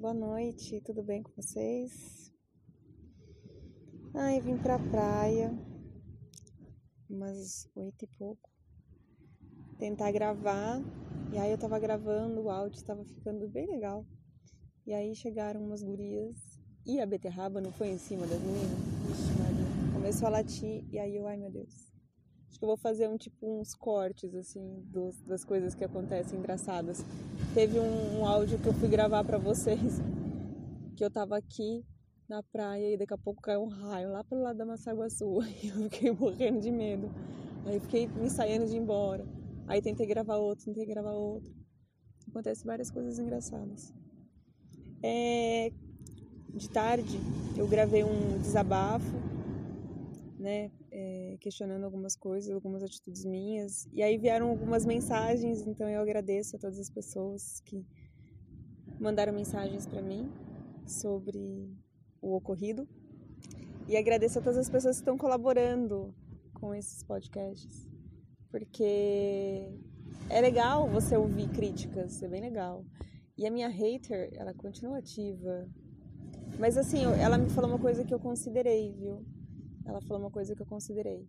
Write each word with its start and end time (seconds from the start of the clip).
Boa 0.00 0.14
noite. 0.14 0.80
Tudo 0.82 1.02
bem 1.02 1.24
com 1.24 1.32
vocês? 1.34 2.32
Ai, 4.14 4.40
vim 4.40 4.56
pra 4.56 4.78
praia. 4.78 5.52
Umas 7.10 7.68
oito 7.74 8.04
e 8.04 8.08
pouco. 8.16 8.48
Tentar 9.76 10.12
gravar. 10.12 10.80
E 11.32 11.38
aí 11.38 11.50
eu 11.50 11.58
tava 11.58 11.80
gravando, 11.80 12.42
o 12.42 12.48
áudio 12.48 12.84
tava 12.84 13.04
ficando 13.04 13.48
bem 13.48 13.66
legal. 13.66 14.06
E 14.86 14.94
aí 14.94 15.16
chegaram 15.16 15.64
umas 15.64 15.82
gurias. 15.82 16.36
E 16.86 17.00
a 17.00 17.06
beterraba 17.06 17.60
não 17.60 17.72
foi 17.72 17.88
em 17.88 17.98
cima 17.98 18.24
das 18.24 18.40
meninas? 18.40 18.78
Vixe, 19.08 19.32
Maria. 19.36 19.92
Começou 19.94 20.28
a 20.28 20.30
latir. 20.30 20.84
E 20.92 20.98
aí 21.00 21.16
eu, 21.16 21.26
ai 21.26 21.36
meu 21.36 21.50
Deus. 21.50 21.92
Acho 22.48 22.58
que 22.58 22.64
eu 22.64 22.68
vou 22.68 22.76
fazer 22.76 23.08
um 23.08 23.16
tipo 23.16 23.60
uns 23.60 23.74
cortes 23.74 24.34
assim 24.34 24.82
dos, 24.86 25.20
das 25.22 25.44
coisas 25.44 25.74
que 25.74 25.84
acontecem 25.84 26.38
engraçadas. 26.38 27.04
Teve 27.54 27.78
um, 27.78 28.20
um 28.20 28.26
áudio 28.26 28.58
que 28.58 28.66
eu 28.66 28.72
fui 28.72 28.88
gravar 28.88 29.22
para 29.24 29.38
vocês 29.38 30.00
que 30.96 31.04
eu 31.04 31.10
tava 31.10 31.36
aqui 31.36 31.84
na 32.28 32.42
praia 32.42 32.94
e 32.94 32.96
daqui 32.96 33.14
a 33.14 33.18
pouco 33.18 33.40
caiu 33.40 33.62
um 33.62 33.68
raio 33.68 34.10
lá 34.10 34.22
pelo 34.24 34.42
lado 34.42 34.56
da 34.56 34.66
Massaguaçu 34.66 35.40
e 35.62 35.68
eu 35.68 35.90
fiquei 35.90 36.10
morrendo 36.10 36.60
de 36.60 36.70
medo. 36.70 37.10
Aí 37.64 37.80
fiquei 37.80 38.06
me 38.06 38.30
saindo 38.30 38.66
de 38.66 38.76
ir 38.76 38.78
embora. 38.78 39.26
Aí 39.66 39.82
tentei 39.82 40.06
gravar 40.06 40.36
outro, 40.36 40.64
tentei 40.64 40.86
gravar 40.86 41.12
outro. 41.12 41.52
Acontece 42.28 42.64
várias 42.64 42.90
coisas 42.90 43.18
engraçadas. 43.18 43.92
É... 45.02 45.70
De 46.54 46.68
tarde 46.70 47.18
eu 47.56 47.68
gravei 47.68 48.02
um 48.04 48.38
desabafo, 48.38 49.14
né? 50.38 50.70
É, 51.00 51.36
questionando 51.38 51.84
algumas 51.84 52.16
coisas, 52.16 52.50
algumas 52.52 52.82
atitudes 52.82 53.24
minhas. 53.24 53.88
E 53.92 54.02
aí 54.02 54.18
vieram 54.18 54.50
algumas 54.50 54.84
mensagens, 54.84 55.64
então 55.64 55.88
eu 55.88 56.00
agradeço 56.00 56.56
a 56.56 56.58
todas 56.58 56.76
as 56.76 56.90
pessoas 56.90 57.60
que 57.60 57.86
mandaram 58.98 59.32
mensagens 59.32 59.86
para 59.86 60.02
mim 60.02 60.28
sobre 60.84 61.72
o 62.20 62.34
ocorrido. 62.34 62.88
E 63.86 63.96
agradeço 63.96 64.40
a 64.40 64.42
todas 64.42 64.58
as 64.58 64.68
pessoas 64.68 64.96
que 64.96 65.02
estão 65.02 65.16
colaborando 65.16 66.12
com 66.52 66.74
esses 66.74 67.04
podcasts, 67.04 67.86
porque 68.50 69.70
é 70.28 70.40
legal 70.40 70.88
você 70.88 71.16
ouvir 71.16 71.48
críticas, 71.50 72.20
é 72.24 72.28
bem 72.28 72.40
legal. 72.40 72.84
E 73.36 73.46
a 73.46 73.52
minha 73.52 73.68
hater, 73.68 74.30
ela 74.32 74.52
continua 74.52 74.98
ativa. 74.98 75.64
Mas 76.58 76.76
assim, 76.76 77.04
ela 77.22 77.38
me 77.38 77.48
falou 77.50 77.70
uma 77.70 77.78
coisa 77.78 78.02
que 78.02 78.12
eu 78.12 78.18
considerei, 78.18 78.92
viu? 78.94 79.24
Ela 79.88 80.02
falou 80.02 80.22
uma 80.22 80.30
coisa 80.30 80.54
que 80.54 80.60
eu 80.60 80.66
considerei. 80.66 81.26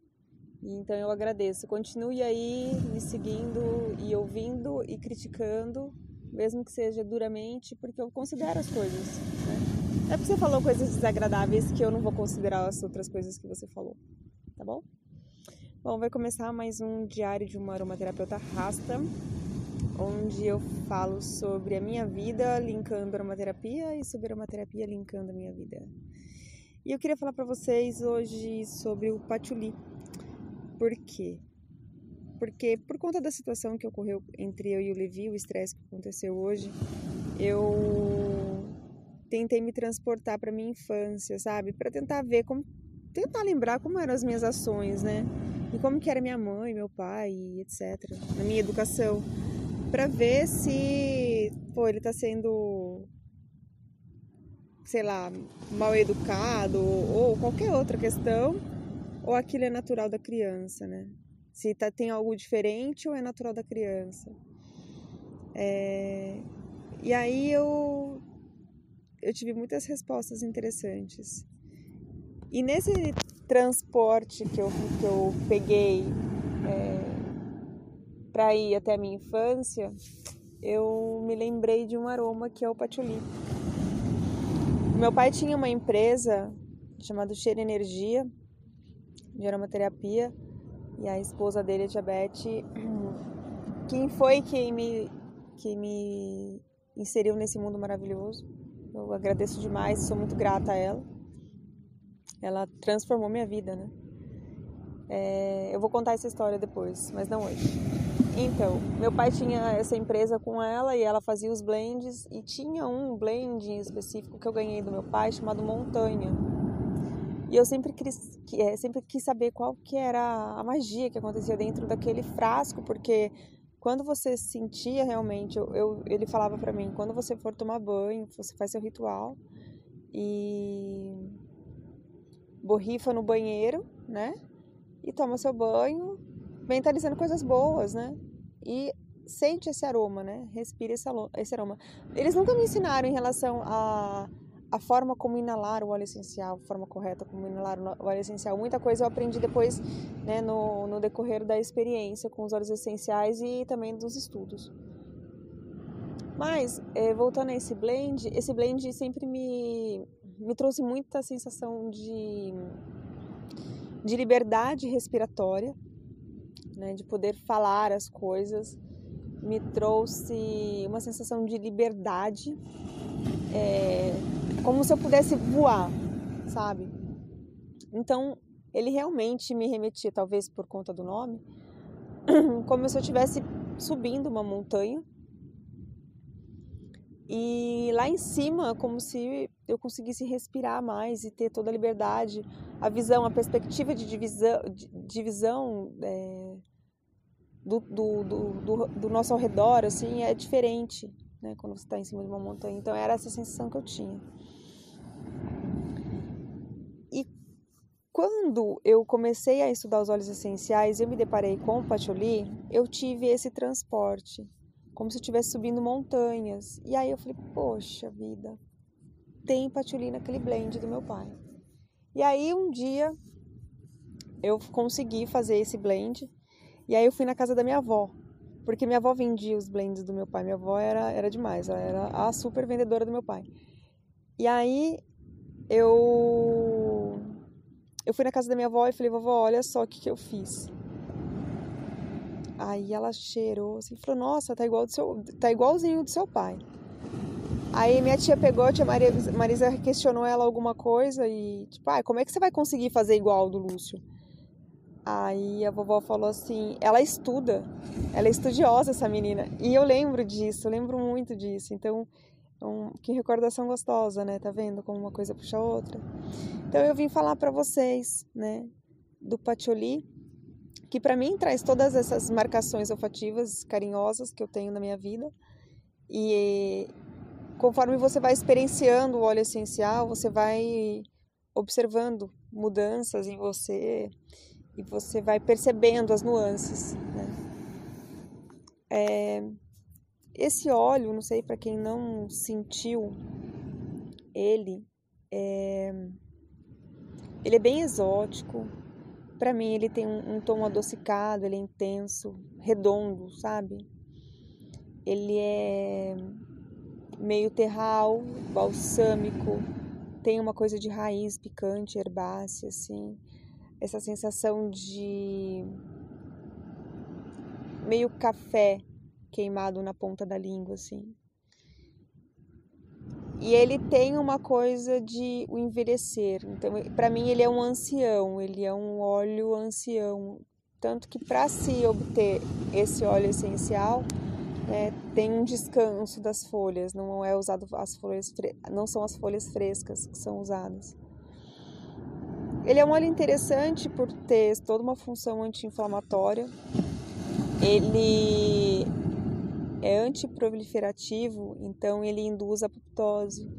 Então 0.61 0.95
eu 0.95 1.09
agradeço. 1.09 1.65
Continue 1.65 2.21
aí 2.21 2.73
me 2.91 2.99
seguindo 2.99 3.95
e 4.05 4.13
ouvindo 4.13 4.83
e 4.85 4.97
criticando, 4.97 5.93
mesmo 6.31 6.66
que 6.66 6.71
seja 6.71 7.03
duramente, 7.03 7.73
porque 7.75 8.01
eu 8.01 8.11
considero 8.11 8.59
as 8.59 8.69
coisas. 8.69 9.17
Né? 9.47 10.13
É 10.13 10.17
porque 10.17 10.25
você 10.25 10.38
falou 10.38 10.61
coisas 10.61 10.89
desagradáveis 10.93 11.71
que 11.71 11.81
eu 11.81 11.89
não 11.89 12.01
vou 12.01 12.11
considerar 12.11 12.67
as 12.67 12.83
outras 12.83 13.07
coisas 13.07 13.38
que 13.38 13.47
você 13.47 13.66
falou. 13.67 13.95
Tá 14.57 14.66
bom? 14.66 14.83
Bom, 15.81 15.97
vai 15.97 16.09
começar 16.09 16.51
mais 16.51 16.81
um 16.81 17.07
diário 17.07 17.47
de 17.47 17.57
uma 17.57 17.73
aromaterapeuta 17.73 18.35
rasta, 18.53 18.99
onde 19.97 20.45
eu 20.45 20.59
falo 20.89 21.21
sobre 21.21 21.77
a 21.77 21.81
minha 21.81 22.05
vida 22.05 22.59
linkando 22.59 23.16
aromaterapia 23.16 23.95
e 23.95 24.03
sobre 24.03 24.28
aromaterapia 24.28 24.85
linkando 24.85 25.31
a 25.31 25.34
minha 25.34 25.53
vida. 25.53 25.88
E 26.85 26.91
eu 26.91 27.00
queria 27.00 27.17
falar 27.17 27.34
para 27.34 27.44
vocês 27.44 28.01
hoje 28.01 28.66
sobre 28.66 29.12
o 29.12 29.19
patchouli. 29.19 29.73
Por 30.78 30.91
quê? 30.95 31.38
Porque 32.40 32.78
por 32.78 32.97
conta 32.97 33.19
da 33.19 33.29
situação 33.29 33.78
que 33.78 33.85
ocorreu 33.85 34.23
entre 34.38 34.72
eu 34.72 34.79
e 34.79 34.91
o 34.91 34.95
Levi, 34.95 35.29
o 35.29 35.35
estresse 35.35 35.75
que 35.75 35.81
aconteceu 35.85 36.38
hoje, 36.38 36.72
eu 37.38 38.63
tentei 39.29 39.59
me 39.59 39.73
transportar 39.73 40.40
para 40.40 40.51
minha 40.51 40.72
infância, 40.72 41.38
sabe? 41.38 41.73
Para 41.73 41.91
tentar 41.91 42.23
ver 42.23 42.44
como 42.44 42.63
tentar 43.13 43.44
lembrar 43.44 43.79
como 43.79 44.00
eram 44.00 44.13
as 44.13 44.23
minhas 44.23 44.44
ações, 44.44 45.03
né? 45.03 45.25
E 45.73 45.79
como 45.79 46.00
que 46.00 46.09
era 46.09 46.22
minha 46.22 46.38
mãe, 46.38 46.73
meu 46.73 46.88
pai, 46.88 47.31
etc, 47.59 48.09
na 48.38 48.44
minha 48.44 48.61
educação, 48.61 49.22
para 49.91 50.07
ver 50.07 50.47
se, 50.47 51.51
pô, 51.75 51.88
ele 51.90 52.00
tá 52.00 52.13
sendo 52.13 53.06
sei 54.89 55.03
lá, 55.03 55.31
mal 55.69 55.95
educado 55.95 56.79
ou 56.79 57.38
qualquer 57.38 57.72
outra 57.72 57.95
questão, 57.95 58.59
ou 59.23 59.35
aquilo 59.35 59.66
é 59.66 59.69
natural 59.69 60.09
da 60.09 60.17
criança, 60.17 60.88
né? 60.88 61.05
Se 61.51 61.75
tá, 61.75 61.91
tem 61.91 62.09
algo 62.09 62.35
diferente 62.35 63.07
ou 63.07 63.13
é 63.13 63.22
natural 63.22 63.53
da 63.53 63.63
criança. 63.63 64.35
É... 65.53 66.39
E 67.03 67.13
aí 67.13 67.51
eu, 67.51 68.19
eu 69.22 69.31
tive 69.31 69.53
muitas 69.53 69.85
respostas 69.85 70.41
interessantes. 70.41 71.45
E 72.51 72.63
nesse 72.63 72.91
transporte 73.47 74.44
que 74.44 74.59
eu, 74.59 74.72
que 74.99 75.05
eu 75.05 75.31
peguei 75.47 76.03
é, 76.67 78.31
para 78.33 78.55
ir 78.55 78.73
até 78.73 78.95
a 78.95 78.97
minha 78.97 79.17
infância, 79.17 79.94
eu 80.63 81.23
me 81.28 81.35
lembrei 81.35 81.85
de 81.85 81.95
um 81.95 82.07
aroma 82.07 82.49
que 82.49 82.66
é 82.66 82.69
o 82.69 82.73
patchouli. 82.73 83.19
Meu 84.99 85.13
pai 85.13 85.31
tinha 85.31 85.55
uma 85.55 85.69
empresa 85.69 86.53
chamada 86.99 87.33
Cheiro 87.33 87.61
Energia, 87.61 88.29
de 89.33 89.47
aromaterapia, 89.47 90.29
e 90.97 91.07
a 91.07 91.17
esposa 91.17 91.63
dele, 91.63 91.83
a 91.83 91.87
Diabete, 91.87 92.65
quem 93.87 94.09
foi 94.09 94.41
quem 94.41 94.73
me, 94.73 95.09
quem 95.55 95.77
me 95.77 96.61
inseriu 96.97 97.33
nesse 97.37 97.57
mundo 97.57 97.79
maravilhoso. 97.79 98.45
Eu 98.93 99.13
agradeço 99.13 99.61
demais, 99.61 100.01
sou 100.01 100.17
muito 100.17 100.35
grata 100.35 100.73
a 100.73 100.75
ela. 100.75 101.01
Ela 102.41 102.67
transformou 102.81 103.29
minha 103.29 103.47
vida, 103.47 103.77
né? 103.77 103.89
É, 105.07 105.73
eu 105.73 105.79
vou 105.79 105.89
contar 105.89 106.11
essa 106.11 106.27
história 106.27 106.59
depois, 106.59 107.09
mas 107.11 107.29
não 107.29 107.45
hoje. 107.45 107.98
Então, 108.38 108.79
meu 109.00 109.12
pai 109.12 109.31
tinha 109.31 109.72
essa 109.72 109.97
empresa 109.97 110.40
com 110.40 110.62
ela 110.62 110.95
e 110.95 111.01
ela 111.01 111.19
fazia 111.19 111.51
os 111.51 111.62
blends 111.62 112.25
e 112.31 112.41
tinha 112.41 112.88
um 112.88 113.17
blend 113.17 113.67
específico 113.79 114.40
que 114.40 114.47
eu 114.47 114.53
ganhei 114.53 114.81
do 114.81 114.91
meu 114.91 115.03
pai 115.03 115.31
chamado 115.31 115.62
Montanha. 115.62 116.31
E 117.50 117.56
eu 117.56 117.66
sempre 117.66 117.91
quis, 117.91 118.40
é, 118.53 118.78
sempre 118.78 119.01
quis 119.01 119.23
saber 119.23 119.51
qual 119.51 119.75
que 119.84 119.97
era 119.97 120.53
a 120.56 120.63
magia 120.63 121.09
que 121.09 121.17
acontecia 121.17 121.57
dentro 121.57 121.88
daquele 121.88 122.22
frasco, 122.22 122.84
porque 122.84 123.31
quando 123.79 124.03
você 124.03 124.38
sentia 124.38 125.03
realmente, 125.03 125.57
eu, 125.57 125.73
eu 125.73 126.03
ele 126.06 126.28
falava 126.28 126.57
para 126.57 126.72
mim, 126.72 126.91
quando 126.96 127.13
você 127.13 127.35
for 127.35 127.56
tomar 127.56 127.79
banho, 127.79 128.28
você 128.28 128.56
faz 128.56 128.72
seu 128.72 128.79
ritual 128.79 129.35
e 130.13 131.29
borrifa 132.61 133.11
no 133.11 133.23
banheiro, 133.23 133.84
né? 134.07 134.35
E 135.03 135.11
toma 135.11 135.38
seu 135.38 135.53
banho, 135.53 136.19
mentalizando 136.69 137.18
coisas 137.18 137.44
boas, 137.44 137.94
né? 137.94 138.16
e 138.66 138.94
sente 139.25 139.69
esse 139.69 139.85
aroma, 139.85 140.24
né? 140.24 140.47
Respira 140.53 140.94
esse 140.94 141.53
aroma. 141.56 141.78
Eles 142.16 142.35
nunca 142.35 142.53
me 142.53 142.63
ensinaram 142.63 143.07
em 143.07 143.13
relação 143.13 143.62
a 143.63 144.30
a 144.72 144.79
forma 144.79 145.16
como 145.16 145.35
inalar 145.35 145.84
o 145.84 145.88
óleo 145.88 146.03
essencial, 146.03 146.59
a 146.63 146.68
forma 146.68 146.85
correta 146.85 147.25
como 147.25 147.47
inalar 147.47 147.79
o 147.79 148.06
óleo 148.06 148.19
essencial. 148.19 148.56
Muita 148.56 148.79
coisa 148.79 149.03
eu 149.03 149.08
aprendi 149.08 149.40
depois, 149.40 149.79
né, 150.24 150.41
no, 150.41 150.85
no 150.85 151.00
decorrer 151.00 151.44
da 151.44 151.59
experiência 151.59 152.29
com 152.29 152.43
os 152.43 152.53
óleos 152.53 152.70
essenciais 152.70 153.41
e 153.41 153.66
também 153.66 153.97
dos 153.97 154.16
estudos. 154.16 154.72
Mas, 156.38 156.79
é, 156.93 157.11
voltando 157.16 157.49
a 157.49 157.55
esse 157.55 157.73
blend, 157.73 158.28
esse 158.28 158.53
blend 158.53 158.93
sempre 158.93 159.26
me, 159.26 160.08
me 160.38 160.53
trouxe 160.53 160.84
muita 160.84 161.23
sensação 161.23 161.90
de, 161.90 162.53
de 164.05 164.16
liberdade 164.16 164.88
respiratória, 164.88 165.76
né, 166.79 166.93
de 166.93 167.03
poder 167.03 167.35
falar 167.35 167.91
as 167.91 168.09
coisas, 168.09 168.78
me 169.43 169.59
trouxe 169.59 170.85
uma 170.87 170.99
sensação 170.99 171.46
de 171.46 171.58
liberdade, 171.58 172.58
é, 173.53 174.14
como 174.64 174.84
se 174.84 174.91
eu 174.91 174.97
pudesse 174.97 175.35
voar, 175.35 175.90
sabe? 176.47 176.90
Então, 177.91 178.37
ele 178.73 178.90
realmente 178.90 179.53
me 179.53 179.67
remetia, 179.67 180.11
talvez 180.11 180.47
por 180.47 180.66
conta 180.66 180.93
do 180.93 181.03
nome, 181.03 181.41
como 182.66 182.87
se 182.87 182.97
eu 182.97 183.02
estivesse 183.02 183.43
subindo 183.78 184.28
uma 184.28 184.43
montanha. 184.43 185.03
E 187.31 187.91
lá 187.93 188.09
em 188.09 188.17
cima, 188.17 188.73
como 188.73 188.99
se 188.99 189.47
eu 189.67 189.78
conseguisse 189.78 190.26
respirar 190.26 190.81
mais 190.81 191.23
e 191.23 191.29
ter 191.29 191.52
toda 191.52 191.70
a 191.70 191.72
liberdade, 191.72 192.41
a 192.81 192.90
visão, 192.90 193.23
a 193.23 193.29
perspectiva 193.29 193.93
de 193.93 194.08
divisão, 194.08 194.61
divisão 195.05 195.93
é, 196.02 196.58
do, 197.64 197.79
do, 197.79 198.23
do, 198.23 198.87
do, 198.87 199.09
nosso 199.09 199.31
ao 199.31 199.40
redor, 199.40 199.85
assim, 199.85 200.23
é 200.23 200.34
diferente, 200.34 201.08
né? 201.40 201.53
Quando 201.59 201.78
você 201.78 201.84
está 201.84 201.99
em 201.99 202.03
cima 202.03 202.23
de 202.23 202.29
uma 202.29 202.40
montanha. 202.40 202.79
Então, 202.79 202.96
era 202.96 203.14
essa 203.14 203.29
sensação 203.29 203.70
que 203.70 203.78
eu 203.78 203.84
tinha. 203.84 204.20
E 207.11 207.28
quando 208.11 208.81
eu 208.84 209.05
comecei 209.05 209.61
a 209.61 209.70
estudar 209.70 210.02
os 210.02 210.09
óleos 210.09 210.28
essenciais, 210.28 210.99
eu 210.99 211.08
me 211.08 211.16
deparei 211.16 211.58
com 211.58 211.81
o 211.81 211.87
patchouli, 211.87 212.52
eu 212.72 212.87
tive 212.87 213.28
esse 213.28 213.52
transporte. 213.52 214.49
Como 214.99 215.09
se 215.09 215.16
eu 215.16 215.22
estivesse 215.22 215.51
subindo 215.51 215.81
montanhas. 215.81 216.81
E 216.84 216.93
aí 216.93 217.09
eu 217.09 217.17
falei, 217.17 217.34
poxa 217.53 218.09
vida, 218.09 218.59
tem 219.46 219.69
patchouli 219.69 220.11
naquele 220.11 220.40
blend 220.40 220.78
do 220.78 220.90
meu 220.90 221.01
pai. 221.01 221.25
E 222.13 222.22
aí 222.22 222.53
um 222.53 222.69
dia 222.69 223.16
eu 224.43 224.59
consegui 224.73 225.25
fazer 225.25 225.55
esse 225.55 225.78
blend. 225.78 226.29
E 226.85 226.97
aí 226.97 227.05
eu 227.05 227.13
fui 227.13 227.25
na 227.25 227.34
casa 227.34 227.55
da 227.55 227.63
minha 227.63 227.78
avó, 227.78 228.11
porque 228.66 228.85
minha 228.85 228.97
avó 228.97 229.13
vendia 229.13 229.55
os 229.55 229.69
blends 229.69 230.03
do 230.03 230.11
meu 230.11 230.28
pai. 230.28 230.43
Minha 230.43 230.55
avó 230.55 230.78
era, 230.78 231.09
era 231.13 231.29
demais, 231.29 231.69
ela 231.69 231.79
era 231.79 232.07
a 232.07 232.34
super 232.34 232.67
vendedora 232.67 233.05
do 233.05 233.11
meu 233.13 233.23
pai. 233.23 233.45
E 234.37 234.45
aí 234.47 234.99
eu 235.69 237.22
eu 238.05 238.13
fui 238.13 238.25
na 238.25 238.34
casa 238.34 238.49
da 238.49 238.55
minha 238.55 238.67
avó 238.67 238.85
e 238.85 238.91
falei, 238.91 239.09
vovó, 239.09 239.43
olha 239.43 239.63
só 239.63 239.81
o 239.81 239.87
que, 239.87 240.02
que 240.02 240.09
eu 240.09 240.17
fiz. 240.17 240.67
Aí 242.59 242.94
ela 242.94 243.14
cheirou 243.14 243.78
assim, 243.78 243.96
falou, 243.96 244.20
nossa, 244.20 244.53
tá 244.53 244.66
igual 244.66 244.85
do 244.85 244.91
seu, 244.91 245.23
tá 245.40 245.50
igualzinho 245.50 246.03
do 246.03 246.09
seu 246.09 246.28
pai. 246.28 246.59
Aí 247.72 248.02
minha 248.02 248.17
tia 248.17 248.35
pegou, 248.35 248.66
a 248.66 248.73
tia 248.73 248.84
Maria, 248.84 249.14
Marisa 249.34 249.72
questionou 249.78 250.26
ela 250.26 250.44
alguma 250.44 250.76
coisa 250.76 251.26
e, 251.26 251.66
tipo, 251.67 251.90
ah, 251.90 252.03
como 252.03 252.20
é 252.20 252.26
que 252.26 252.32
você 252.32 252.40
vai 252.40 252.52
conseguir 252.52 252.90
fazer 252.90 253.16
igual 253.16 253.50
do 253.50 253.58
Lúcio? 253.58 254.02
Aí 255.06 255.66
a 255.66 255.72
vovó 255.72 256.01
falou 256.01 256.29
assim, 256.29 256.75
ela 256.82 257.01
estuda, 257.01 257.63
ela 258.13 258.27
é 258.27 258.32
estudiosa 258.32 258.91
essa 258.91 259.08
menina. 259.08 259.48
E 259.62 259.74
eu 259.74 259.84
lembro 259.84 260.25
disso, 260.25 260.67
eu 260.67 260.72
lembro 260.72 261.00
muito 261.00 261.36
disso. 261.38 261.74
Então, 261.74 262.05
um, 262.62 262.91
que 263.01 263.13
recordação 263.13 263.67
gostosa, 263.67 264.25
né? 264.25 264.38
Tá 264.38 264.51
vendo 264.51 264.84
como 264.84 265.00
uma 265.00 265.12
coisa 265.12 265.34
puxa 265.34 265.55
a 265.55 265.63
outra? 265.63 266.00
Então 266.67 266.82
eu 266.82 266.94
vim 266.94 267.08
falar 267.08 267.38
para 267.38 267.50
vocês, 267.50 268.25
né, 268.36 268.67
do 269.22 269.38
patchouli, 269.38 270.05
que 270.89 271.00
para 271.00 271.15
mim 271.15 271.38
traz 271.38 271.62
todas 271.62 271.96
essas 271.96 272.30
marcações 272.30 272.89
olfativas 272.89 273.63
carinhosas 273.63 274.34
que 274.34 274.41
eu 274.41 274.48
tenho 274.48 274.72
na 274.72 274.80
minha 274.80 274.98
vida. 274.98 275.32
E 276.10 276.88
conforme 277.58 277.98
você 277.98 278.20
vai 278.20 278.34
experienciando 278.34 279.18
o 279.18 279.22
óleo 279.22 279.41
essencial, 279.41 280.08
você 280.08 280.30
vai 280.30 281.03
observando 281.53 282.32
mudanças 282.51 283.27
em 283.27 283.38
você 283.38 284.10
e 284.75 284.84
você 284.84 285.22
vai 285.22 285.39
percebendo 285.39 286.13
as 286.13 286.22
nuances. 286.22 286.94
Né? 286.94 287.50
É, 288.89 289.44
esse 290.34 290.70
óleo, 290.72 291.13
não 291.13 291.22
sei 291.22 291.44
para 291.44 291.58
quem 291.58 291.77
não 291.77 292.30
sentiu 292.30 293.13
ele, 294.34 294.88
é, 295.32 295.94
ele 297.44 297.56
é 297.56 297.60
bem 297.60 297.82
exótico. 297.82 298.65
Para 299.39 299.53
mim, 299.53 299.74
ele 299.74 299.88
tem 299.88 300.06
um, 300.06 300.36
um 300.36 300.41
tom 300.41 300.65
adocicado, 300.65 301.46
ele 301.46 301.56
é 301.56 301.60
intenso, 301.60 302.36
redondo, 302.60 303.30
sabe? 303.32 303.88
Ele 305.06 305.38
é 305.38 306.18
meio 307.18 307.50
terral, 307.50 308.22
balsâmico, 308.53 309.63
tem 310.22 310.41
uma 310.41 310.53
coisa 310.53 310.77
de 310.77 310.89
raiz 310.89 311.38
picante, 311.38 311.98
herbácea, 311.98 312.68
assim. 312.68 313.18
Essa 313.80 314.01
sensação 314.01 314.70
de 314.70 315.63
meio 317.88 318.10
café 318.10 318.80
queimado 319.32 319.82
na 319.82 319.94
ponta 319.94 320.25
da 320.25 320.38
língua, 320.38 320.74
assim. 320.74 321.15
E 323.41 323.53
ele 323.53 323.80
tem 323.80 324.18
uma 324.18 324.38
coisa 324.38 325.00
de 325.00 325.46
o 325.50 325.58
envelhecer. 325.58 326.41
Então, 326.46 326.74
para 326.96 327.10
mim, 327.10 327.30
ele 327.30 327.41
é 327.41 327.50
um 327.50 327.62
ancião, 327.62 328.41
ele 328.41 328.65
é 328.65 328.74
um 328.74 329.00
óleo 329.00 329.56
ancião. 329.56 330.39
Tanto 330.80 331.08
que 331.08 331.18
para 331.20 331.48
se 331.48 331.86
obter 331.86 332.41
esse 332.74 333.03
óleo 333.03 333.30
essencial, 333.30 334.03
né, 334.68 334.94
tem 335.15 335.32
um 335.32 335.44
descanso 335.44 336.22
das 336.22 336.46
folhas, 336.46 336.94
não 336.94 337.24
é 337.24 337.36
usado 337.36 337.65
as 337.74 337.96
folhas, 337.96 338.34
não 338.70 338.86
são 338.86 339.03
as 339.03 339.15
folhas 339.15 339.48
frescas 339.48 340.06
que 340.06 340.18
são 340.18 340.39
usadas. 340.39 340.96
Ele 342.65 342.80
é 342.80 342.86
um 342.86 342.91
óleo 342.91 343.06
interessante 343.06 343.89
por 343.89 344.12
ter 344.12 344.58
toda 344.60 344.84
uma 344.84 344.96
função 344.96 345.41
anti-inflamatória. 345.41 346.46
Ele 347.62 348.86
é 349.81 349.98
antiproliferativo, 350.00 351.58
então 351.62 352.03
ele 352.03 352.22
induz 352.22 352.63
a 352.63 352.67
apoptose. 352.67 353.50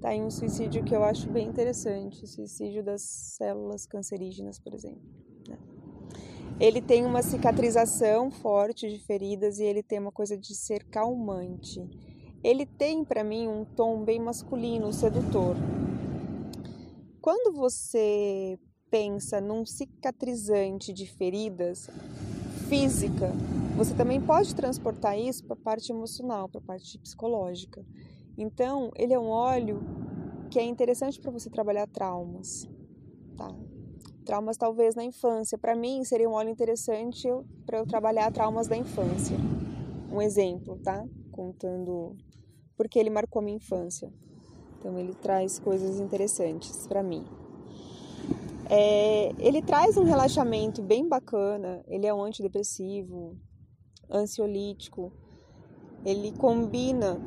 Tá 0.00 0.14
em 0.14 0.22
um 0.22 0.30
suicídio 0.30 0.84
que 0.84 0.94
eu 0.94 1.02
acho 1.02 1.28
bem 1.30 1.48
interessante, 1.48 2.24
o 2.24 2.26
suicídio 2.26 2.82
das 2.84 3.02
células 3.02 3.86
cancerígenas, 3.86 4.58
por 4.58 4.74
exemplo. 4.74 5.02
Né? 5.48 5.58
Ele 6.60 6.80
tem 6.80 7.04
uma 7.04 7.22
cicatrização 7.22 8.30
forte 8.30 8.88
de 8.88 8.98
feridas 8.98 9.58
e 9.58 9.64
ele 9.64 9.82
tem 9.82 9.98
uma 9.98 10.12
coisa 10.12 10.36
de 10.36 10.54
ser 10.54 10.84
calmante. 10.84 11.80
Ele 12.44 12.66
tem 12.66 13.04
para 13.04 13.24
mim 13.24 13.48
um 13.48 13.64
tom 13.64 14.04
bem 14.04 14.20
masculino, 14.20 14.92
sedutor. 14.92 15.56
Quando 17.20 17.52
você 17.56 18.58
pensa 18.90 19.40
num 19.40 19.66
cicatrizante 19.66 20.92
de 20.92 21.06
feridas 21.06 21.90
física, 22.68 23.32
você 23.76 23.94
também 23.94 24.18
pode 24.20 24.54
transportar 24.54 25.18
isso 25.18 25.44
para 25.44 25.52
a 25.52 25.60
parte 25.62 25.92
emocional, 25.92 26.48
para 26.48 26.60
a 26.60 26.64
parte 26.64 26.98
psicológica. 26.98 27.84
Então, 28.38 28.90
ele 28.96 29.12
é 29.12 29.18
um 29.18 29.28
óleo 29.28 29.82
que 30.50 30.58
é 30.58 30.64
interessante 30.64 31.20
para 31.20 31.30
você 31.30 31.50
trabalhar 31.50 31.86
traumas, 31.86 32.66
tá? 33.36 33.54
Traumas 34.24 34.56
talvez 34.56 34.94
na 34.94 35.04
infância. 35.04 35.58
Para 35.58 35.76
mim, 35.76 36.02
seria 36.04 36.28
um 36.28 36.32
óleo 36.32 36.48
interessante 36.48 37.28
para 37.66 37.78
eu 37.78 37.86
trabalhar 37.86 38.32
traumas 38.32 38.66
da 38.66 38.76
infância. 38.76 39.36
Um 40.10 40.22
exemplo, 40.22 40.78
tá? 40.78 41.04
Contando 41.30 42.16
porque 42.78 42.98
ele 42.98 43.10
marcou 43.10 43.40
a 43.40 43.44
minha 43.44 43.58
infância. 43.58 44.10
Então, 44.78 44.98
ele 44.98 45.14
traz 45.14 45.58
coisas 45.58 46.00
interessantes 46.00 46.86
para 46.86 47.02
mim. 47.02 47.24
É, 48.70 49.32
ele 49.38 49.60
traz 49.60 49.96
um 49.98 50.04
relaxamento 50.04 50.82
bem 50.82 51.06
bacana. 51.06 51.84
Ele 51.86 52.06
é 52.06 52.12
um 52.12 52.22
antidepressivo, 52.22 53.36
ansiolítico. 54.10 55.12
Ele 56.04 56.32
combina 56.32 57.20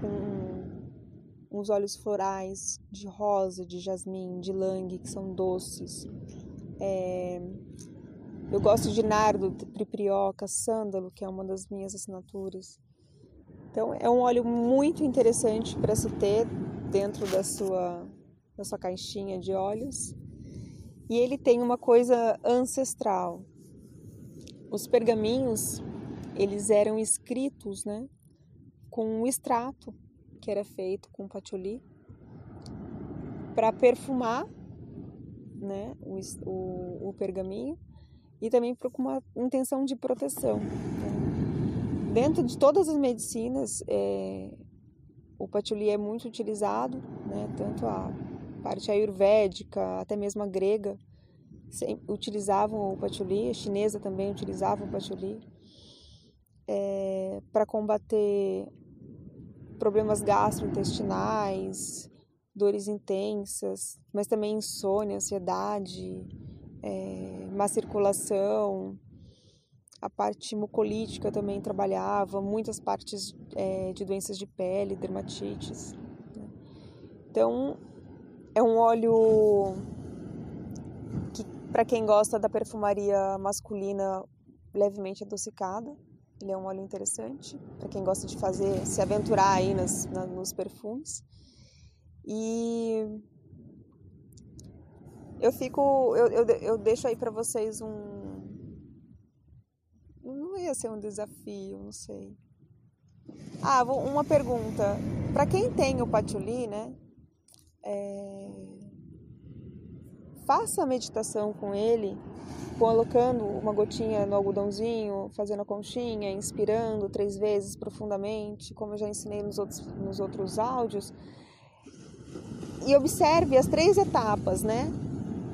com 0.00 1.58
uns 1.58 1.68
óleos 1.68 1.96
florais 1.96 2.80
de 2.90 3.06
rosa, 3.06 3.66
de 3.66 3.78
jasmim, 3.78 4.40
de 4.40 4.52
langue, 4.52 4.98
que 4.98 5.08
são 5.08 5.34
doces. 5.34 6.06
É, 6.80 7.40
eu 8.50 8.60
gosto 8.60 8.90
de 8.90 9.02
nardo, 9.02 9.50
triprioca, 9.50 10.46
sândalo, 10.46 11.10
que 11.10 11.24
é 11.24 11.28
uma 11.28 11.44
das 11.44 11.68
minhas 11.68 11.94
assinaturas. 11.94 12.80
Então 13.70 13.94
é 13.94 14.08
um 14.08 14.18
óleo 14.18 14.44
muito 14.44 15.02
interessante 15.02 15.78
para 15.78 15.96
se 15.96 16.10
ter 16.10 16.46
dentro 16.90 17.26
da 17.30 17.42
sua, 17.42 18.06
da 18.56 18.64
sua 18.64 18.78
caixinha 18.78 19.38
de 19.38 19.52
óleos. 19.52 20.14
E 21.08 21.16
ele 21.16 21.38
tem 21.38 21.62
uma 21.62 21.78
coisa 21.78 22.38
ancestral. 22.44 23.42
Os 24.72 24.86
pergaminhos, 24.86 25.82
eles 26.34 26.70
eram 26.70 26.98
escritos, 26.98 27.84
né, 27.84 28.08
com 28.88 29.04
um 29.04 29.26
extrato 29.26 29.92
que 30.40 30.50
era 30.50 30.64
feito 30.64 31.10
com 31.12 31.28
patchouli 31.28 31.82
para 33.54 33.70
perfumar, 33.70 34.48
né, 35.60 35.94
o, 36.00 36.18
o, 36.46 37.08
o, 37.10 37.12
pergaminho 37.12 37.78
e 38.40 38.48
também 38.48 38.74
com 38.74 39.02
uma 39.02 39.22
intenção 39.36 39.84
de 39.84 39.94
proteção. 39.94 40.58
Né. 40.58 42.12
Dentro 42.14 42.42
de 42.42 42.56
todas 42.56 42.88
as 42.88 42.96
medicinas, 42.96 43.84
é, 43.86 44.50
o 45.38 45.46
patchouli 45.46 45.90
é 45.90 45.98
muito 45.98 46.26
utilizado, 46.26 46.96
né, 47.26 47.46
tanto 47.58 47.84
a 47.84 48.10
parte 48.62 48.90
ayurvédica, 48.90 50.00
até 50.00 50.16
mesmo 50.16 50.42
a 50.42 50.46
grega, 50.46 50.98
utilizavam 52.08 52.92
o 52.92 52.96
patchouli, 52.96 53.50
a 53.50 53.54
chinesa 53.54 53.98
também 53.98 54.30
utilizava 54.30 54.84
o 54.84 54.88
patchouli 54.88 55.40
é, 56.68 57.40
para 57.52 57.66
combater 57.66 58.66
problemas 59.78 60.22
gastrointestinais, 60.22 62.10
dores 62.54 62.86
intensas, 62.88 63.98
mas 64.12 64.26
também 64.26 64.56
insônia, 64.56 65.16
ansiedade, 65.16 66.26
é, 66.82 67.46
má 67.52 67.66
circulação. 67.68 68.98
A 70.00 70.10
parte 70.10 70.56
mucolítica 70.56 71.30
também 71.30 71.60
trabalhava, 71.60 72.40
muitas 72.40 72.80
partes 72.80 73.36
é, 73.54 73.92
de 73.92 74.04
doenças 74.04 74.36
de 74.36 74.46
pele, 74.46 74.96
dermatites. 74.96 75.92
Né? 76.36 76.48
Então, 77.30 77.76
é 78.52 78.62
um 78.62 78.78
óleo 78.78 79.74
que, 81.32 81.44
para 81.72 81.86
quem 81.86 82.04
gosta 82.04 82.38
da 82.38 82.50
perfumaria 82.50 83.38
masculina, 83.38 84.22
levemente 84.74 85.24
adocicada. 85.24 85.90
Ele 86.40 86.52
é 86.52 86.56
um 86.56 86.66
óleo 86.66 86.80
interessante 86.80 87.58
para 87.78 87.88
quem 87.88 88.04
gosta 88.04 88.26
de 88.26 88.36
fazer, 88.36 88.86
se 88.86 89.00
aventurar 89.00 89.52
aí 89.54 89.72
nas, 89.72 90.04
na, 90.06 90.26
nos 90.26 90.52
perfumes. 90.52 91.24
E 92.26 93.20
eu 95.40 95.50
fico, 95.52 96.14
eu, 96.14 96.26
eu, 96.26 96.44
eu 96.56 96.78
deixo 96.78 97.08
aí 97.08 97.16
para 97.16 97.30
vocês 97.30 97.80
um. 97.80 98.22
Não 100.22 100.58
ia 100.58 100.74
ser 100.74 100.90
um 100.90 101.00
desafio, 101.00 101.78
não 101.78 101.92
sei. 101.92 102.36
Ah, 103.62 103.82
uma 103.82 104.24
pergunta. 104.24 104.96
Para 105.32 105.46
quem 105.46 105.72
tem 105.72 106.02
o 106.02 106.06
patchouli, 106.06 106.66
né? 106.66 106.94
É... 107.84 108.81
Faça 110.54 110.82
a 110.82 110.86
meditação 110.86 111.54
com 111.54 111.74
ele, 111.74 112.14
colocando 112.78 113.42
uma 113.42 113.72
gotinha 113.72 114.26
no 114.26 114.36
algodãozinho, 114.36 115.30
fazendo 115.34 115.62
a 115.62 115.64
conchinha, 115.64 116.30
inspirando 116.30 117.08
três 117.08 117.38
vezes 117.38 117.74
profundamente, 117.74 118.74
como 118.74 118.92
eu 118.92 118.98
já 118.98 119.08
ensinei 119.08 119.42
nos 119.42 119.58
outros, 119.58 119.80
nos 119.96 120.20
outros 120.20 120.58
áudios. 120.58 121.10
E 122.86 122.94
observe 122.94 123.56
as 123.56 123.66
três 123.66 123.96
etapas, 123.96 124.62
né? 124.62 124.92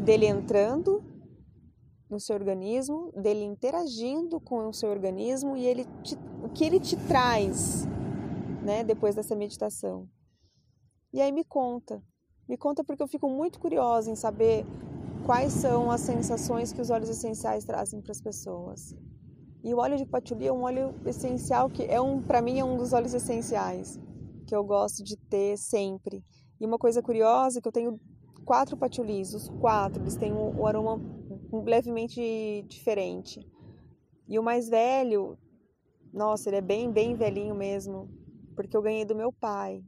Dele 0.04 0.26
entrando 0.26 1.00
no 2.10 2.18
seu 2.18 2.34
organismo, 2.34 3.12
dele 3.12 3.44
interagindo 3.44 4.40
com 4.40 4.66
o 4.66 4.74
seu 4.74 4.90
organismo 4.90 5.56
e 5.56 5.64
ele 5.64 5.84
te, 6.02 6.18
o 6.42 6.48
que 6.48 6.64
ele 6.64 6.80
te 6.80 6.96
traz, 7.06 7.86
né, 8.64 8.82
depois 8.82 9.14
dessa 9.14 9.36
meditação. 9.36 10.08
E 11.12 11.20
aí 11.20 11.30
me 11.30 11.44
conta, 11.44 12.02
me 12.48 12.56
conta 12.56 12.82
porque 12.82 13.02
eu 13.02 13.08
fico 13.08 13.28
muito 13.28 13.60
curiosa 13.60 14.10
em 14.10 14.16
saber 14.16 14.64
quais 15.26 15.52
são 15.52 15.90
as 15.90 16.00
sensações 16.00 16.72
que 16.72 16.80
os 16.80 16.88
óleos 16.88 17.10
essenciais 17.10 17.64
trazem 17.64 18.00
para 18.00 18.12
as 18.12 18.20
pessoas. 18.20 18.96
E 19.62 19.74
o 19.74 19.78
óleo 19.78 19.96
de 19.96 20.06
patchouli 20.06 20.46
é 20.46 20.52
um 20.52 20.62
óleo 20.62 20.94
essencial 21.04 21.68
que 21.68 21.84
é 21.84 22.00
um, 22.00 22.22
para 22.22 22.40
mim 22.40 22.58
é 22.58 22.64
um 22.64 22.76
dos 22.76 22.92
óleos 22.92 23.12
essenciais 23.12 24.00
que 24.46 24.56
eu 24.56 24.64
gosto 24.64 25.04
de 25.04 25.16
ter 25.16 25.58
sempre. 25.58 26.24
E 26.58 26.64
uma 26.64 26.78
coisa 26.78 27.02
curiosa 27.02 27.58
é 27.58 27.60
que 27.60 27.68
eu 27.68 27.72
tenho 27.72 28.00
quatro 28.46 28.78
patchoulis, 28.78 29.34
os 29.34 29.50
quatro, 29.60 30.02
eles 30.02 30.16
têm 30.16 30.32
um, 30.32 30.66
aroma 30.66 30.98
levemente 31.52 32.64
diferente. 32.66 33.46
E 34.26 34.38
o 34.38 34.42
mais 34.42 34.70
velho, 34.70 35.36
nossa, 36.14 36.48
ele 36.48 36.56
é 36.56 36.62
bem, 36.62 36.90
bem 36.90 37.14
velhinho 37.14 37.54
mesmo, 37.54 38.08
porque 38.56 38.74
eu 38.74 38.80
ganhei 38.80 39.04
do 39.04 39.14
meu 39.14 39.30
pai. 39.30 39.82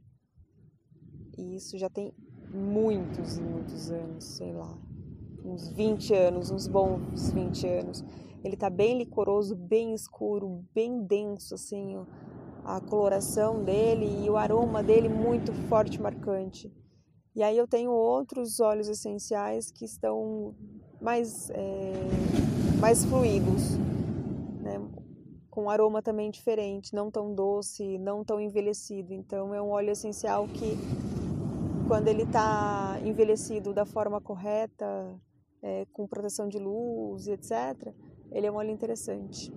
E 1.35 1.55
isso 1.55 1.75
já 1.79 1.89
tem 1.89 2.13
muitos 2.53 3.37
e 3.37 3.41
muitos 3.41 3.91
anos, 3.91 4.23
sei 4.23 4.53
lá, 4.53 4.77
uns 5.43 5.69
20 5.69 6.13
anos, 6.13 6.51
uns 6.51 6.67
bons 6.67 7.31
20 7.31 7.67
anos. 7.67 8.03
Ele 8.43 8.57
tá 8.57 8.69
bem 8.69 8.97
licoroso, 8.97 9.55
bem 9.55 9.93
escuro, 9.93 10.63
bem 10.73 11.03
denso, 11.03 11.55
assim, 11.55 11.95
a 12.63 12.79
coloração 12.81 13.63
dele 13.63 14.25
e 14.25 14.29
o 14.29 14.37
aroma 14.37 14.83
dele 14.83 15.09
muito 15.09 15.53
forte, 15.67 16.01
marcante. 16.01 16.71
E 17.35 17.43
aí 17.43 17.57
eu 17.57 17.67
tenho 17.67 17.91
outros 17.91 18.59
óleos 18.59 18.89
essenciais 18.89 19.71
que 19.71 19.85
estão 19.85 20.53
mais, 20.99 21.49
é, 21.51 21.93
mais 22.79 23.05
fluidos, 23.05 23.77
né? 24.59 24.81
com 25.49 25.69
aroma 25.69 26.01
também 26.01 26.31
diferente, 26.31 26.93
não 26.93 27.11
tão 27.11 27.33
doce, 27.35 27.97
não 27.97 28.23
tão 28.23 28.39
envelhecido. 28.39 29.13
Então 29.13 29.53
é 29.53 29.61
um 29.61 29.69
óleo 29.69 29.91
essencial 29.91 30.47
que 30.47 30.77
quando 31.91 32.07
ele 32.07 32.23
está 32.23 32.97
envelhecido 33.03 33.73
da 33.73 33.85
forma 33.85 34.21
correta, 34.21 35.13
é, 35.61 35.85
com 35.91 36.07
proteção 36.07 36.47
de 36.47 36.57
luz 36.57 37.27
e 37.27 37.31
etc., 37.31 37.93
ele 38.31 38.47
é 38.47 38.51
um 38.51 38.55
óleo 38.55 38.71
interessante. 38.71 39.51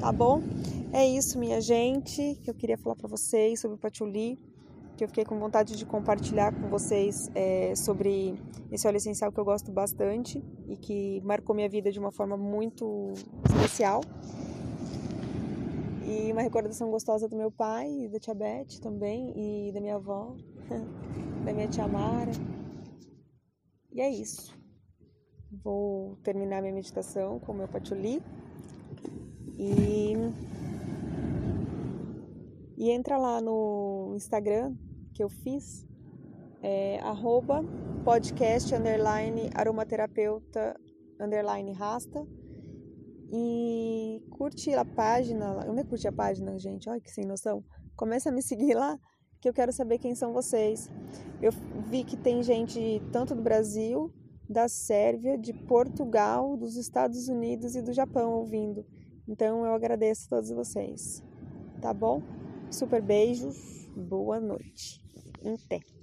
Tá 0.00 0.10
bom? 0.10 0.40
É 0.90 1.06
isso, 1.06 1.38
minha 1.38 1.60
gente, 1.60 2.40
que 2.42 2.48
eu 2.48 2.54
queria 2.54 2.78
falar 2.78 2.96
para 2.96 3.08
vocês 3.10 3.60
sobre 3.60 3.76
o 3.76 3.78
patchouli 3.78 4.38
que 4.96 5.04
eu 5.04 5.08
fiquei 5.08 5.26
com 5.26 5.38
vontade 5.38 5.76
de 5.76 5.84
compartilhar 5.84 6.50
com 6.50 6.68
vocês 6.68 7.30
é, 7.34 7.74
sobre 7.74 8.40
esse 8.72 8.88
óleo 8.88 8.96
essencial 8.96 9.30
que 9.30 9.38
eu 9.38 9.44
gosto 9.44 9.70
bastante 9.70 10.42
e 10.66 10.78
que 10.78 11.20
marcou 11.26 11.54
minha 11.54 11.68
vida 11.68 11.92
de 11.92 11.98
uma 11.98 12.10
forma 12.10 12.38
muito 12.38 13.12
especial. 13.50 14.00
E 16.06 16.32
uma 16.32 16.42
recordação 16.42 16.90
gostosa 16.90 17.28
do 17.28 17.36
meu 17.36 17.50
pai, 17.50 18.08
da 18.12 18.18
tia 18.18 18.34
Beth 18.34 18.80
também, 18.82 19.32
e 19.36 19.72
da 19.72 19.80
minha 19.80 19.96
avó, 19.96 20.36
da 21.44 21.52
minha 21.52 21.68
tia 21.68 21.88
Mara. 21.88 22.32
E 23.90 24.00
é 24.00 24.10
isso. 24.10 24.54
Vou 25.62 26.16
terminar 26.22 26.60
minha 26.60 26.74
meditação 26.74 27.38
com 27.40 27.52
o 27.52 27.54
meu 27.54 27.68
patchouli. 27.68 28.22
E 29.56 30.14
e 32.76 32.90
entra 32.90 33.16
lá 33.16 33.40
no 33.40 34.12
Instagram 34.16 34.74
que 35.14 35.22
eu 35.22 35.28
fiz, 35.28 35.86
é, 36.60 36.98
arroba 37.00 37.64
podcast 38.04 38.74
underline 38.74 39.48
aromaterapeuta 39.54 40.78
underline 41.20 41.72
rasta. 41.72 42.26
E 43.32 44.22
curte 44.30 44.72
a 44.74 44.84
página, 44.84 45.64
não 45.64 45.78
é 45.78 45.84
curte 45.84 46.06
a 46.06 46.12
página, 46.12 46.58
gente, 46.58 46.88
olha 46.88 47.00
que 47.00 47.10
sem 47.10 47.24
noção. 47.24 47.64
Começa 47.96 48.28
a 48.28 48.32
me 48.32 48.42
seguir 48.42 48.74
lá, 48.74 48.98
que 49.40 49.48
eu 49.48 49.52
quero 49.52 49.72
saber 49.72 49.98
quem 49.98 50.14
são 50.14 50.32
vocês. 50.32 50.90
Eu 51.40 51.52
vi 51.90 52.04
que 52.04 52.16
tem 52.16 52.42
gente 52.42 53.02
tanto 53.12 53.34
do 53.34 53.42
Brasil, 53.42 54.12
da 54.48 54.68
Sérvia, 54.68 55.38
de 55.38 55.52
Portugal, 55.52 56.56
dos 56.56 56.76
Estados 56.76 57.28
Unidos 57.28 57.74
e 57.74 57.82
do 57.82 57.92
Japão 57.92 58.32
ouvindo. 58.32 58.84
Então 59.26 59.64
eu 59.64 59.74
agradeço 59.74 60.26
a 60.26 60.36
todos 60.36 60.50
vocês. 60.50 61.22
Tá 61.80 61.92
bom? 61.92 62.22
Super 62.70 63.02
beijos, 63.02 63.88
boa 63.96 64.40
noite. 64.40 65.02
Até. 65.44 65.93